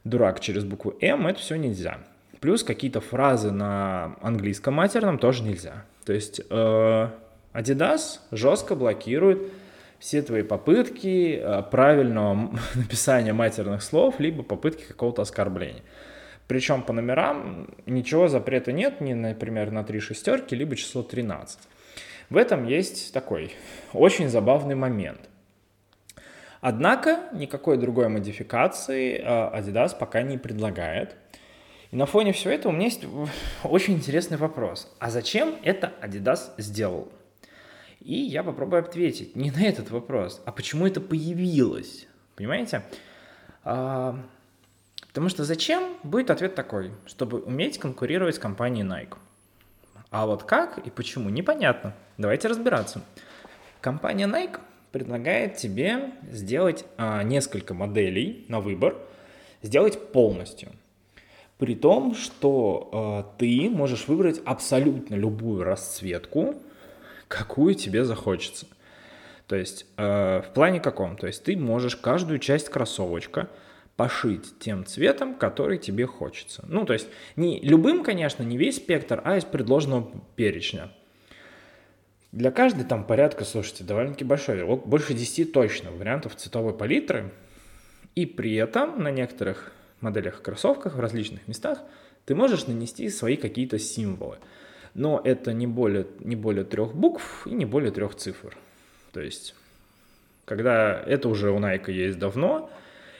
[0.04, 1.98] дурак через букву М, это все нельзя.
[2.40, 5.84] Плюс какие-то фразы на английском матерном тоже нельзя.
[6.04, 7.08] То есть э,
[7.52, 9.52] Adidas жестко блокирует
[10.00, 15.82] все твои попытки э, правильного написания матерных слов, либо попытки какого-то оскорбления.
[16.48, 21.60] Причем по номерам ничего запрета нет, ни, например, на три шестерки, либо число 13.
[22.30, 23.52] В этом есть такой
[23.92, 25.20] очень забавный момент.
[26.60, 31.14] Однако никакой другой модификации э, Adidas пока не предлагает.
[31.90, 33.04] И на фоне всего этого у меня есть
[33.64, 34.90] очень интересный вопрос.
[34.98, 37.12] А зачем это Adidas сделал?
[38.00, 42.06] И я попробую ответить не на этот вопрос, а почему это появилось.
[42.34, 42.82] Понимаете?
[43.62, 44.18] А,
[45.08, 49.16] потому что зачем будет ответ такой, чтобы уметь конкурировать с компанией Nike.
[50.10, 51.94] А вот как и почему, непонятно.
[52.16, 53.02] Давайте разбираться.
[53.80, 54.58] Компания Nike
[54.92, 58.96] предлагает тебе сделать а, несколько моделей на выбор,
[59.62, 60.72] сделать полностью.
[61.58, 66.54] При том, что э, ты можешь выбрать абсолютно любую расцветку,
[67.30, 68.66] какую тебе захочется.
[69.46, 71.16] То есть э, в плане каком?
[71.16, 73.48] То есть ты можешь каждую часть кроссовочка
[73.96, 76.64] пошить тем цветом, который тебе хочется.
[76.66, 80.90] Ну, то есть не любым, конечно, не весь спектр, а из предложенного перечня.
[82.32, 87.32] Для каждой там порядка, слушайте, довольно-таки большой, больше 10 точно вариантов цветовой палитры.
[88.16, 91.78] И при этом на некоторых моделях кроссовках в различных местах
[92.24, 94.38] ты можешь нанести свои какие-то символы.
[94.94, 98.56] Но это не более, не более трех букв и не более трех цифр.
[99.12, 99.54] То есть,
[100.44, 102.70] когда это уже у Nike есть давно,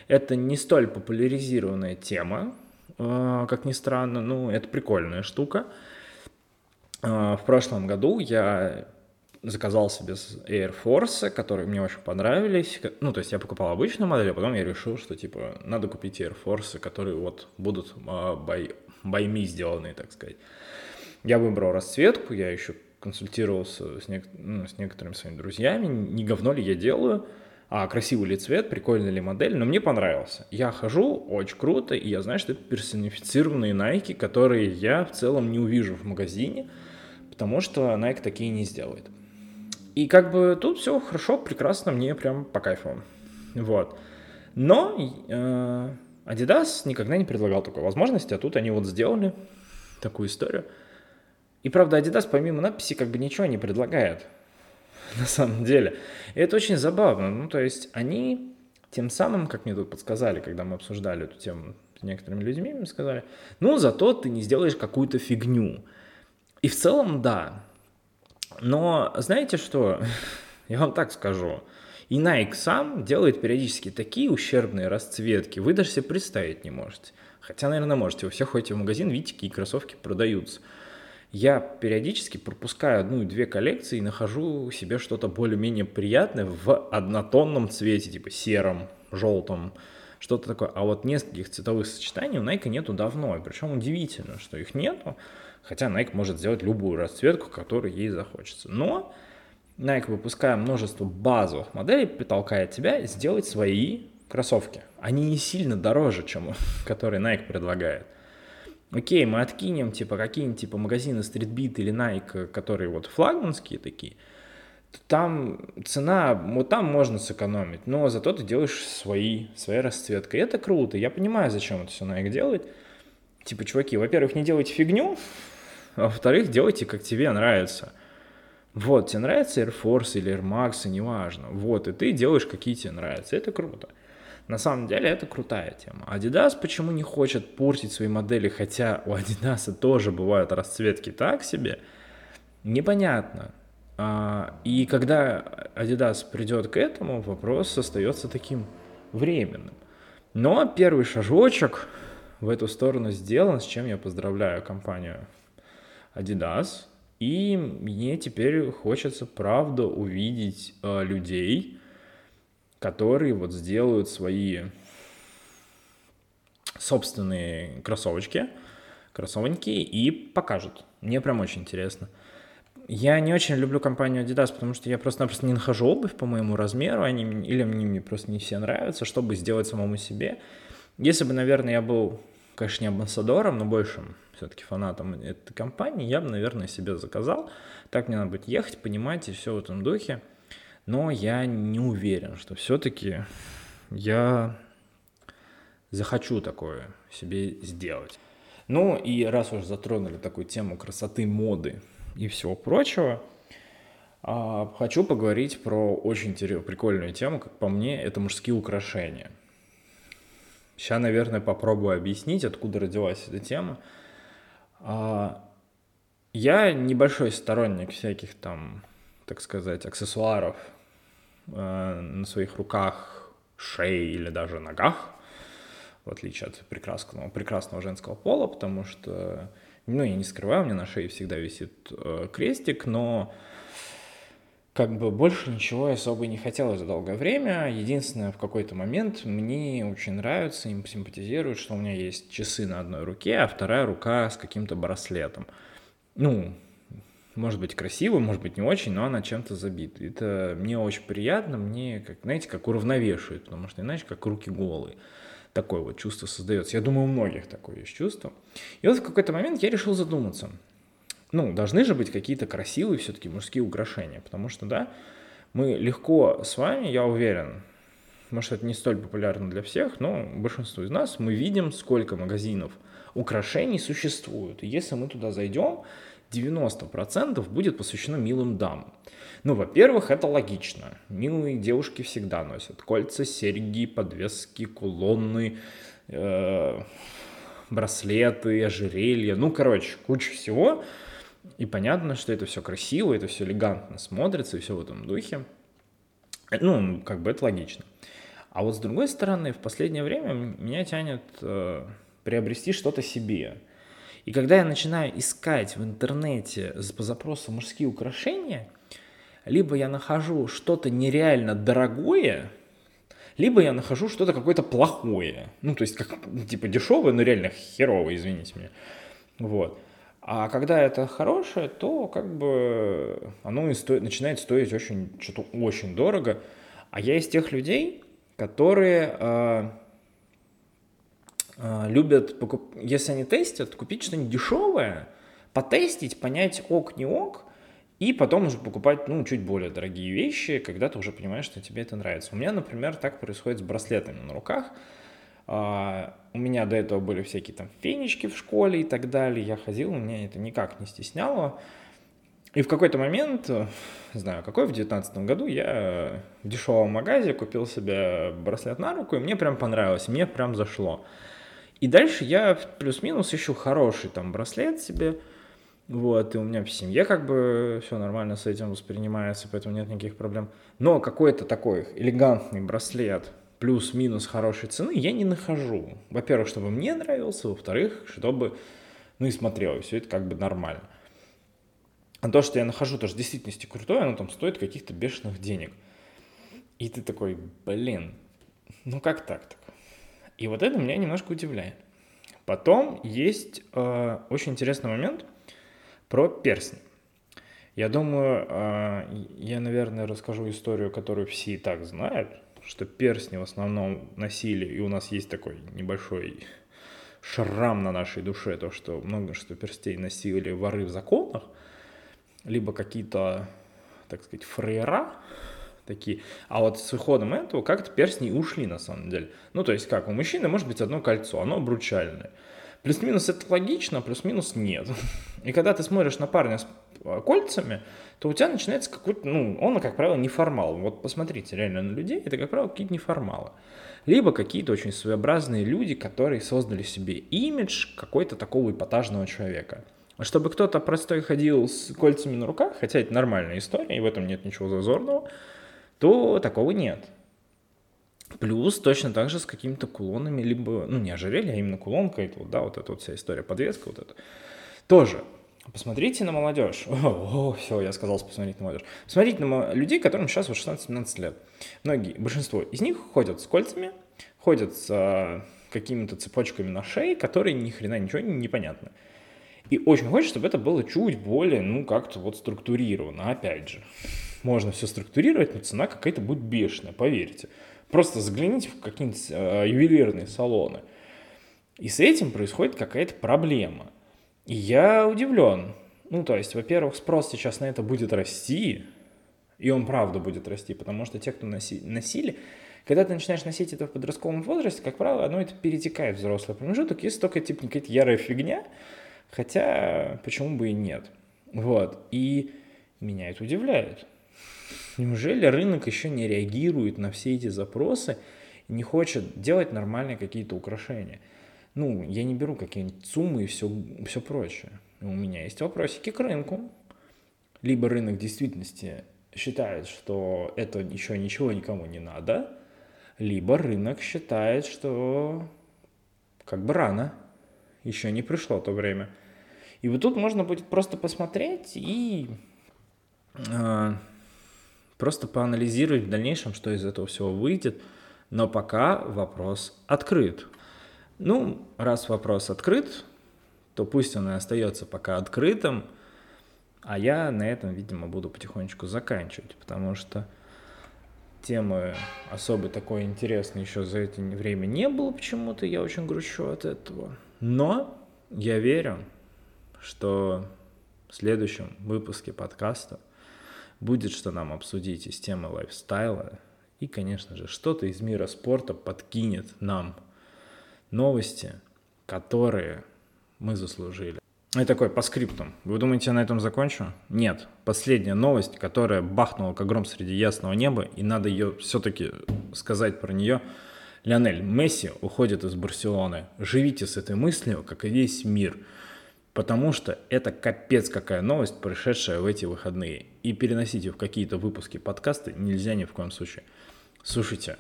[0.09, 2.55] это не столь популяризированная тема,
[2.99, 5.67] э, как ни странно, ну, это прикольная штука.
[7.03, 8.87] А, в прошлом году я
[9.43, 12.81] заказал себе Air Force, которые мне очень понравились.
[13.01, 16.21] Ну, то есть я покупал обычную модель, а потом я решил, что, типа, надо купить
[16.21, 20.37] Air Force, которые вот будут uh, by, by me сделанные, так сказать.
[21.25, 26.53] Я выбрал расцветку, я еще консультировался с, нек- ну, с некоторыми своими друзьями, не говно
[26.53, 27.27] ли я делаю,
[27.69, 30.47] а красивый ли цвет, прикольная ли модель, но мне понравился.
[30.51, 35.53] Я хожу, очень круто, и я знаю, что это персонифицированные Nike, которые я в целом
[35.53, 36.69] не увижу в магазине,
[37.31, 39.05] потому что Nike такие не сделает.
[39.95, 43.03] И как бы тут все хорошо, прекрасно, мне прям по кайфу.
[43.55, 43.99] Вот.
[44.55, 44.97] Но
[45.29, 45.91] э,
[46.27, 49.33] Adidas никогда не предлагал такой возможности, а тут они вот сделали
[50.01, 50.65] такую историю.
[51.63, 54.27] И правда, Adidas помимо надписи как бы ничего не предлагает
[55.19, 55.97] на самом деле.
[56.35, 57.31] И это очень забавно.
[57.31, 58.55] Ну, то есть они
[58.91, 62.87] тем самым, как мне тут подсказали, когда мы обсуждали эту тему с некоторыми людьми, мне
[62.87, 63.25] сказали,
[63.61, 65.85] ну, зато ты не сделаешь какую-то фигню.
[66.63, 67.63] И в целом, да,
[68.61, 70.03] но знаете что?
[70.69, 71.63] Я вам так скажу.
[72.09, 77.13] И Nike сам делает периодически такие ущербные расцветки, вы даже себе представить не можете.
[77.41, 78.27] Хотя, наверное, можете.
[78.27, 80.61] Вы все ходите в магазин, видите, какие кроссовки продаются.
[81.33, 87.69] Я периодически пропускаю одну и две коллекции и нахожу себе что-то более-менее приятное в однотонном
[87.69, 89.73] цвете, типа сером, желтом,
[90.19, 90.71] что-то такое.
[90.75, 93.37] А вот нескольких цветовых сочетаний у Nike нету давно.
[93.37, 95.17] И причем удивительно, что их нету.
[95.63, 98.69] Хотя Nike может сделать любую расцветку, которую ей захочется.
[98.69, 99.15] Но
[99.79, 104.83] Nike, выпуская множество базовых моделей, притолкает тебя сделать свои кроссовки.
[105.01, 106.55] Они не сильно дороже, чем
[106.87, 108.07] которые Nike предлагает.
[108.93, 114.17] Окей, мы откинем типа какие-нибудь типа магазины Streetbeat или Nike, которые вот флагманские такие,
[115.07, 120.41] там цена, вот там можно сэкономить, но зато ты делаешь свои, своей расцветкой.
[120.41, 120.97] Это круто.
[120.97, 122.67] Я понимаю, зачем это все Nike делает.
[123.45, 125.17] Типа, чуваки, во-первых, не делайте фигню,
[125.97, 127.93] а во-вторых, делайте, как тебе нравится.
[128.75, 131.49] Вот, тебе нравится Air Force или Air Max, неважно.
[131.51, 133.37] Вот, и ты делаешь, какие тебе нравятся.
[133.37, 133.89] Это круто.
[134.51, 136.05] На самом деле это крутая тема.
[136.11, 141.79] Adidas почему не хочет портить свои модели, хотя у Adidas тоже бывают расцветки так себе,
[142.65, 143.53] непонятно.
[143.97, 145.45] А, и когда
[145.77, 148.67] Adidas придет к этому, вопрос остается таким
[149.13, 149.75] временным.
[150.35, 151.87] Но первый шажочек
[152.41, 155.29] в эту сторону сделан, с чем я поздравляю компанию
[156.17, 156.87] Adidas.
[157.21, 161.80] И мне теперь хочется, правда, увидеть э, людей,
[162.81, 164.63] которые вот сделают свои
[166.79, 168.49] собственные кроссовочки,
[169.13, 170.85] кроссовоньки и покажут.
[171.01, 172.09] Мне прям очень интересно.
[172.89, 176.57] Я не очень люблю компанию Adidas, потому что я просто-напросто не нахожу обувь по моему
[176.57, 180.41] размеру, они, или мне, мне просто не все нравятся, чтобы сделать самому себе.
[180.99, 182.21] Если бы, наверное, я был,
[182.57, 187.51] конечно, не амбассадором, но большим все-таки фанатом этой компании, я бы, наверное, себе заказал.
[187.91, 190.23] Так мне надо будет ехать, понимать и все в этом духе.
[190.87, 193.25] Но я не уверен, что все-таки
[193.91, 194.57] я
[195.91, 198.19] захочу такое себе сделать.
[198.69, 201.81] Ну и раз уж затронули такую тему красоты, моды
[202.17, 203.23] и всего прочего,
[204.23, 209.31] а, хочу поговорить про очень прикольную тему, как по мне, это мужские украшения.
[210.77, 213.79] Сейчас, наверное, попробую объяснить, откуда родилась эта тема.
[214.81, 215.45] А,
[216.33, 218.83] я небольшой сторонник всяких там,
[219.31, 220.57] так сказать, аксессуаров
[221.47, 225.15] э, на своих руках, шее или даже ногах,
[226.05, 229.49] в отличие от прекрасного, прекрасного женского пола, потому что,
[229.87, 233.33] ну, я не скрываю, у меня на шее всегда висит э, крестик, но
[234.73, 237.71] как бы больше ничего особо не хотелось за долгое время.
[237.71, 242.81] Единственное, в какой-то момент мне очень нравится, им симпатизирует, что у меня есть часы на
[242.81, 245.47] одной руке, а вторая рука с каким-то браслетом.
[246.17, 246.53] Ну,
[247.41, 250.05] может быть красивый, может быть не очень, но она чем-то забита.
[250.05, 254.97] Это мне очень приятно, мне, как, знаете, как уравновешивает, потому что иначе как руки голые.
[255.53, 256.77] Такое вот чувство создается.
[256.77, 258.33] Я думаю, у многих такое есть чувство.
[258.83, 260.51] И вот в какой-то момент я решил задуматься–
[261.33, 264.89] ну, должны же быть какие-то красивые все-таки мужские украшения, потому что, да,
[265.53, 267.63] мы легко с вами, я уверен,
[268.31, 272.73] может, это не столь популярно для всех, но большинство из нас, мы видим, сколько магазинов
[273.15, 274.63] украшений существует.
[274.63, 275.81] И если мы туда зайдем,
[276.31, 278.93] 90% будет посвящено милым дамам.
[279.43, 280.99] Ну, во-первых, это логично.
[281.09, 285.59] Милые девушки всегда носят кольца, серьги, подвески, кулоны,
[286.09, 286.81] э,
[287.71, 289.37] браслеты, ожерелья.
[289.37, 290.85] Ну, короче, куча всего.
[291.57, 295.45] И понятно, что это все красиво, это все элегантно смотрится, и все в этом духе.
[296.51, 297.85] Ну, как бы это логично.
[298.51, 301.87] А вот с другой стороны, в последнее время меня тянет э,
[302.25, 303.59] приобрести что-то себе.
[304.31, 308.69] И когда я начинаю искать в интернете по запросу мужские украшения,
[309.45, 312.49] либо я нахожу что-то нереально дорогое,
[313.39, 315.49] либо я нахожу что-то какое-то плохое.
[315.63, 318.69] Ну, то есть, как, типа, дешевое, но реально херовое, извините меня.
[319.41, 319.81] Вот.
[320.23, 325.97] А когда это хорошее, то как бы оно и стоит, начинает стоить очень, что-то очень
[325.97, 326.39] дорого.
[326.93, 328.05] А я из тех людей,
[328.37, 329.71] которые э,
[331.89, 332.75] любят, покуп...
[332.77, 335.09] если они тестят, купить что-нибудь дешевое,
[335.53, 337.45] потестить, понять ок, не ок,
[337.99, 341.83] и потом уже покупать, ну, чуть более дорогие вещи, когда ты уже понимаешь, что тебе
[341.83, 342.31] это нравится.
[342.33, 344.71] У меня, например, так происходит с браслетами на руках.
[345.47, 349.45] Uh, у меня до этого были всякие там фенечки в школе и так далее.
[349.45, 351.59] Я ходил, меня это никак не стесняло.
[352.55, 357.67] И в какой-то момент, не знаю какой, в девятнадцатом году я в дешевом магазе купил
[357.67, 361.05] себе браслет на руку, и мне прям понравилось, мне прям зашло.
[361.81, 365.19] И дальше я плюс-минус ищу хороший там браслет себе,
[365.89, 369.89] вот, и у меня в семье как бы все нормально с этим воспринимается, поэтому нет
[369.89, 370.51] никаких проблем.
[370.79, 375.99] Но какой-то такой элегантный браслет, плюс-минус хорошей цены я не нахожу.
[376.11, 378.57] Во-первых, чтобы мне нравился, во-вторых, чтобы,
[379.19, 380.85] ну и смотрелось, все это как бы нормально.
[382.21, 385.73] А то, что я нахожу, тоже в действительности крутое, оно там стоит каких-то бешеных денег.
[386.79, 388.15] И ты такой, блин,
[388.85, 389.57] ну как так-то?
[390.41, 391.75] И вот это меня немножко удивляет.
[392.47, 395.27] Потом есть э, очень интересный момент
[396.09, 396.79] про перстни.
[397.77, 402.31] Я думаю, э, я, наверное, расскажу историю, которую все и так знают,
[402.65, 406.47] что перстни в основном носили, и у нас есть такой небольшой
[407.21, 411.45] шрам на нашей душе, то, что много что перстей носили воры в законах,
[412.45, 413.47] либо какие-то,
[414.09, 415.13] так сказать, фрейра,
[415.95, 416.23] такие.
[416.49, 419.31] А вот с выходом этого как-то перстни ушли на самом деле.
[419.53, 422.31] Ну, то есть как, у мужчины может быть одно кольцо, оно обручальное.
[422.83, 424.89] Плюс-минус это логично, плюс-минус нет.
[425.45, 426.67] И когда ты смотришь на парня с
[427.05, 427.83] а, кольцами,
[428.19, 430.77] то у тебя начинается какой-то, ну, он, как правило, неформал.
[430.77, 433.51] Вот посмотрите реально на людей, это, как правило, какие-то неформалы.
[434.07, 439.85] Либо какие-то очень своеобразные люди, которые создали себе имидж какой-то такого эпатажного человека.
[440.21, 444.27] Чтобы кто-то простой ходил с кольцами на руках, хотя это нормальная история, и в этом
[444.27, 445.29] нет ничего зазорного,
[446.01, 447.07] то такого нет.
[448.41, 452.39] Плюс точно так же с какими-то кулонами, либо, ну не ожерелье, а именно кулонка, это
[452.41, 454.15] вот, да, вот эта вот вся история, подвеска вот эта.
[454.89, 455.23] Тоже
[455.73, 456.87] Посмотрите на молодежь.
[456.89, 458.87] О, о, все, я сказал, посмотрите на молодежь.
[459.05, 461.37] Посмотрите на людей, которым сейчас 16-17 лет.
[461.85, 463.93] Многие, большинство из них ходят с кольцами,
[464.39, 468.91] ходят с а, какими-то цепочками на шее, которые ни хрена ничего не непонятно.
[469.69, 473.31] И очень хочется, чтобы это было чуть более, ну, как-то вот структурировано.
[473.31, 473.85] Опять же,
[474.43, 477.49] можно все структурировать, но цена какая-то будет бешеная, поверьте.
[477.91, 480.81] Просто загляните в какие-нибудь э, ювелирные салоны.
[481.79, 483.91] И с этим происходит какая-то проблема.
[484.47, 485.73] И я удивлен.
[486.11, 488.85] Ну, то есть, во-первых, спрос сейчас на это будет расти,
[489.59, 492.37] и он правда будет расти, потому что те, кто носи, носили,
[492.87, 496.57] когда ты начинаешь носить это в подростковом возрасте, как правило, оно это перетекает в взрослый
[496.57, 498.65] промежуток, если только типа какая-то ярая фигня,
[499.31, 501.11] хотя почему бы и нет.
[501.53, 502.53] Вот, и
[503.01, 504.07] меня это удивляет.
[505.01, 508.19] Неужели рынок еще не реагирует на все эти запросы
[508.69, 511.21] и не хочет делать нормальные какие-то украшения?
[511.75, 513.71] Ну, я не беру какие-нибудь суммы и все,
[514.05, 514.73] все прочее.
[515.01, 516.71] У меня есть вопросики к рынку.
[517.63, 522.59] Либо рынок в действительности считает, что это еще ничего никому не надо,
[523.19, 525.49] либо рынок считает, что
[526.45, 527.15] как бы рано,
[527.85, 529.09] еще не пришло то время.
[529.81, 532.29] И вот тут можно будет просто посмотреть и
[533.35, 533.95] э,
[535.01, 537.83] просто поанализировать в дальнейшем, что из этого всего выйдет.
[538.29, 540.47] Но пока вопрос открыт.
[541.19, 543.05] Ну, раз вопрос открыт,
[543.75, 545.85] то пусть он и остается пока открытым,
[546.83, 550.29] а я на этом, видимо, буду потихонечку заканчивать, потому что
[551.43, 551.95] темы
[552.31, 557.17] особо такой интересной еще за это время не было почему-то, я очень грущу от этого.
[557.41, 557.99] Но
[558.31, 559.05] я верю,
[559.81, 560.47] что
[561.09, 563.01] в следующем выпуске подкаста
[563.81, 566.39] будет что нам обсудить из темы лайфстайла.
[566.79, 569.97] И, конечно же, что-то из мира спорта подкинет нам
[570.91, 571.61] новости,
[572.07, 572.85] которые
[573.39, 574.19] мы заслужили.
[574.59, 575.55] И такой по скриптам.
[575.65, 576.93] Вы думаете, я на этом закончу?
[577.09, 577.47] Нет.
[577.65, 582.11] Последняя новость, которая бахнула как гром среди ясного неба, и надо ее все-таки
[582.53, 583.41] сказать про нее.
[584.03, 586.25] Лионель Месси уходит из Барселоны.
[586.39, 588.57] Живите с этой мыслью, как и весь мир–
[589.33, 593.07] потому что это капец какая новость, пришедшая в эти выходные.
[593.23, 596.45] И переносить ее в какие-то выпуски подкаста нельзя ни в коем случае.
[597.03, 597.57] Слушайте,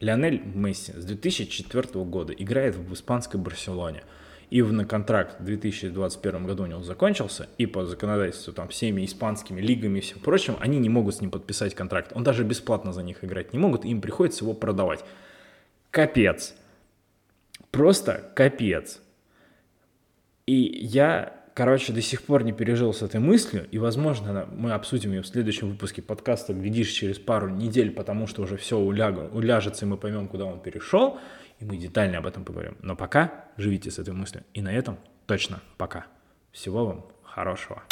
[0.00, 4.02] Лионель Месси с 2004 года играет в испанской Барселоне.
[4.50, 9.60] и на контракт в 2021 году у него закончился, и по законодательству там всеми испанскими
[9.60, 12.12] лигами и всем прочим, они не могут с ним подписать контракт.
[12.14, 15.04] Он даже бесплатно за них играть не могут, им приходится его продавать.
[15.90, 16.54] Капец.
[17.70, 19.00] Просто капец.
[20.46, 25.12] И я короче, до сих пор не пережил с этой мыслью, и, возможно, мы обсудим
[25.12, 29.34] ее в следующем выпуске подкаста, глядишь, через пару недель, потому что уже все уляг...
[29.34, 31.18] уляжется, и мы поймем, куда он перешел,
[31.58, 32.76] и мы детально об этом поговорим.
[32.82, 34.44] Но пока живите с этой мыслью.
[34.52, 36.04] И на этом точно пока.
[36.52, 37.82] Всего вам хорошего.